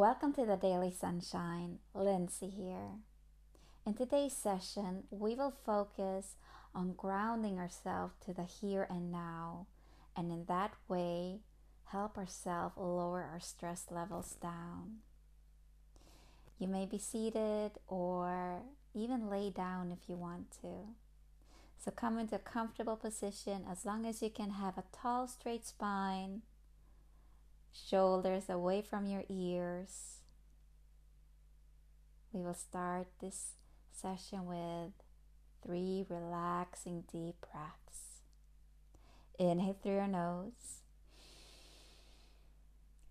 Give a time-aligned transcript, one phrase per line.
[0.00, 1.78] Welcome to the Daily Sunshine.
[1.92, 3.00] Lindsay here.
[3.84, 6.36] In today's session, we will focus
[6.74, 9.66] on grounding ourselves to the here and now,
[10.16, 11.40] and in that way,
[11.92, 15.00] help ourselves lower our stress levels down.
[16.58, 18.62] You may be seated or
[18.94, 20.94] even lay down if you want to.
[21.76, 25.66] So come into a comfortable position as long as you can have a tall, straight
[25.66, 26.40] spine
[27.72, 30.18] shoulders away from your ears.
[32.32, 33.54] We will start this
[33.92, 34.92] session with
[35.64, 38.22] three relaxing deep breaths.
[39.38, 40.82] Inhale through your nose.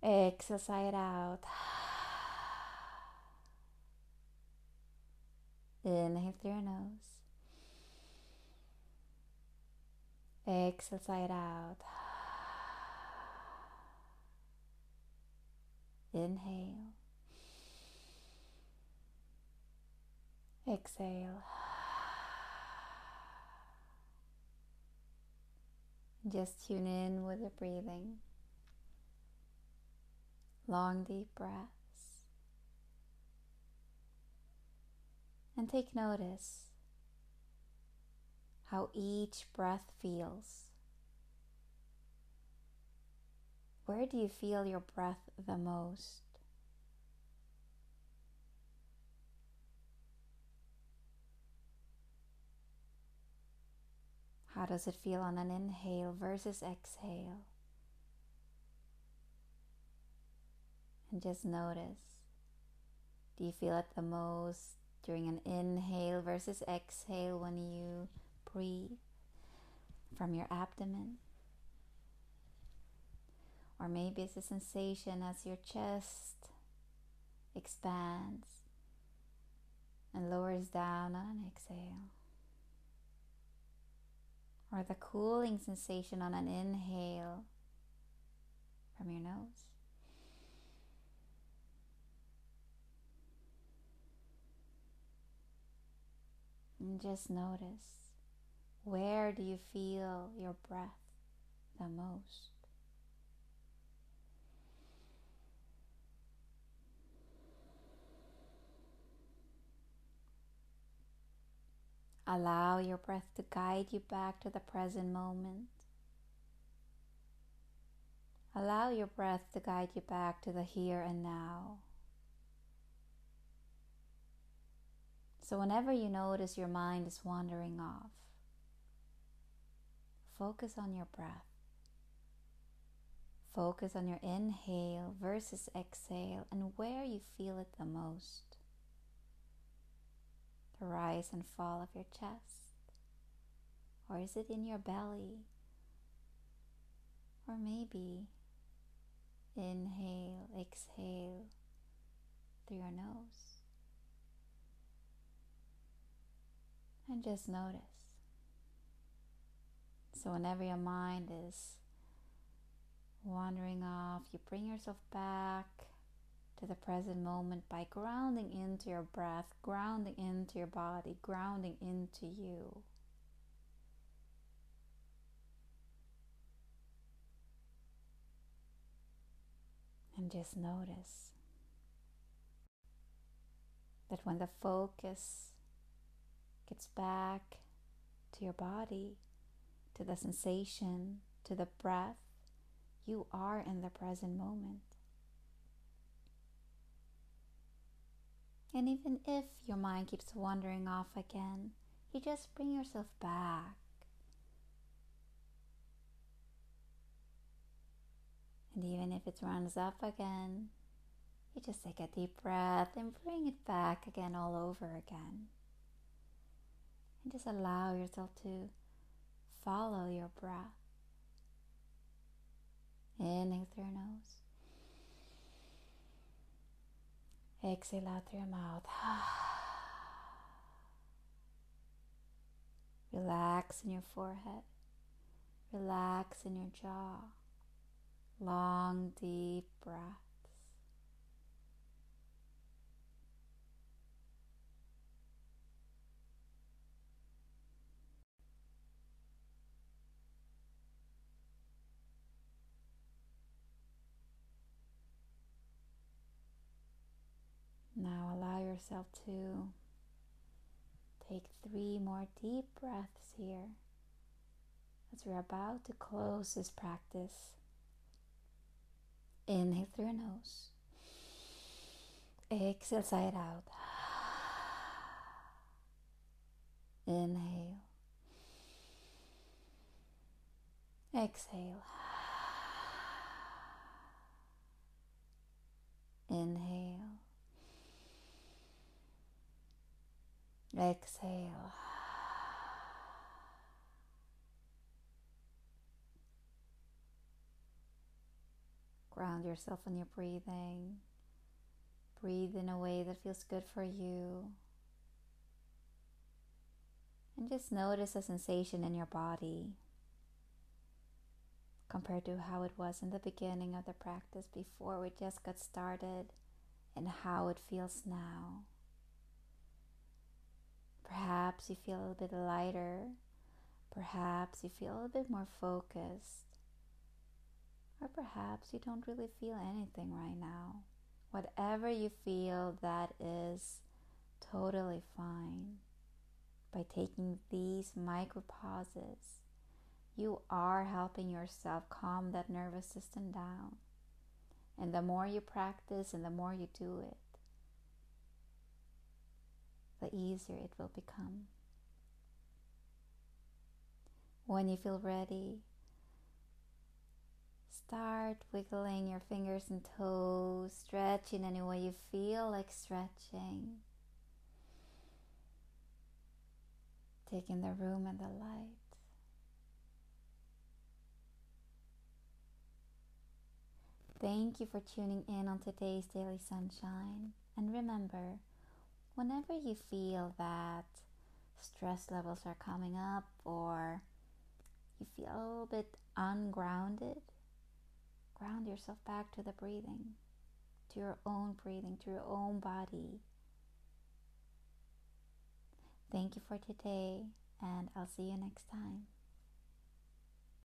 [0.03, 1.39] Exhale, sigh out.
[5.83, 7.19] Inhale through your nose.
[10.47, 11.77] Exhale, sigh out.
[16.13, 16.93] Inhale.
[20.67, 21.43] Exhale.
[26.27, 28.17] Just tune in with the breathing.
[30.67, 32.23] Long, deep breaths.
[35.57, 36.69] And take notice
[38.65, 40.68] how each breath feels.
[43.89, 46.21] Where do you feel your breath the most?
[54.53, 57.39] How does it feel on an inhale versus exhale?
[61.11, 62.19] And just notice.
[63.39, 68.07] Do you feel it the most during an inhale versus exhale when you
[68.53, 68.99] breathe
[70.15, 71.17] from your abdomen?
[73.79, 76.49] Or maybe it's a sensation as your chest
[77.55, 78.47] expands
[80.13, 82.09] and lowers down on an exhale.
[84.71, 87.45] Or the cooling sensation on an inhale
[88.97, 89.65] from your nose.
[96.79, 98.09] And just notice
[98.83, 100.89] where do you feel your breath
[101.79, 102.58] the most?
[112.31, 115.63] Allow your breath to guide you back to the present moment.
[118.55, 121.77] Allow your breath to guide you back to the here and now.
[125.41, 128.11] So, whenever you notice your mind is wandering off,
[130.37, 131.47] focus on your breath.
[133.55, 138.48] Focus on your inhale versus exhale and where you feel it the most
[140.79, 142.93] the rise and fall of your chest?
[144.09, 145.45] Or is it in your belly?
[147.47, 148.27] Or maybe
[149.55, 151.45] inhale, exhale
[152.67, 153.61] through your nose.
[157.07, 157.81] And just notice.
[160.13, 161.77] So, whenever your mind is
[163.23, 165.65] wandering off, you bring yourself back
[166.59, 172.25] to the present moment by grounding into your breath, grounding into your body, grounding into
[172.25, 172.81] you.
[180.17, 181.31] And just notice
[184.09, 185.51] that when the focus
[186.67, 187.59] gets back
[188.33, 189.15] to your body,
[189.95, 192.17] to the sensation, to the breath,
[193.05, 194.88] you are in the present moment.
[198.73, 201.71] And even if your mind keeps wandering off again,
[202.13, 203.75] you just bring yourself back.
[208.75, 210.67] And even if it runs up again,
[211.55, 215.47] you just take a deep breath and bring it back again all over again.
[217.23, 218.69] And just allow yourself to
[219.65, 220.53] follow your breath.
[223.19, 224.48] Inhale through your nose.
[227.63, 228.83] Exhale out through your mouth.
[233.11, 234.63] Relax in your forehead.
[235.71, 237.17] Relax in your jaw.
[238.39, 240.28] Long, deep breath.
[258.79, 259.67] Yourself to
[261.27, 263.67] take three more deep breaths here
[265.13, 267.49] as we're about to close this practice.
[269.47, 270.69] Inhale through your nose.
[272.51, 273.63] Exhale, it out.
[277.05, 277.77] Inhale.
[281.15, 281.83] Exhale.
[286.29, 287.19] Inhale.
[290.77, 291.73] Exhale.
[299.09, 300.97] Ground yourself in your breathing.
[302.21, 304.51] Breathe in a way that feels good for you.
[307.37, 309.73] And just notice a sensation in your body
[311.89, 315.59] compared to how it was in the beginning of the practice before we just got
[315.59, 316.27] started
[316.95, 318.63] and how it feels now.
[321.09, 323.07] Perhaps you feel a little bit lighter.
[323.93, 326.45] Perhaps you feel a little bit more focused.
[327.99, 330.83] Or perhaps you don't really feel anything right now.
[331.31, 333.81] Whatever you feel, that is
[334.39, 335.77] totally fine.
[336.73, 339.41] By taking these micro pauses,
[340.15, 343.77] you are helping yourself calm that nervous system down.
[344.77, 347.28] And the more you practice and the more you do it,
[349.99, 351.47] the easier it will become.
[354.45, 355.59] When you feel ready,
[357.69, 363.77] start wiggling your fingers and toes, stretching any way you feel like stretching.
[367.29, 368.79] Taking the room and the light.
[374.19, 377.31] Thank you for tuning in on today's Daily Sunshine.
[377.55, 378.39] And remember,
[379.19, 380.85] whenever you feel that
[381.59, 384.01] stress levels are coming up or
[384.97, 387.21] you feel a little bit ungrounded,
[388.33, 390.15] ground yourself back to the breathing,
[390.93, 393.19] to your own breathing, to your own body.
[396.13, 397.23] Thank you for today,
[397.61, 399.01] and I'll see you next time.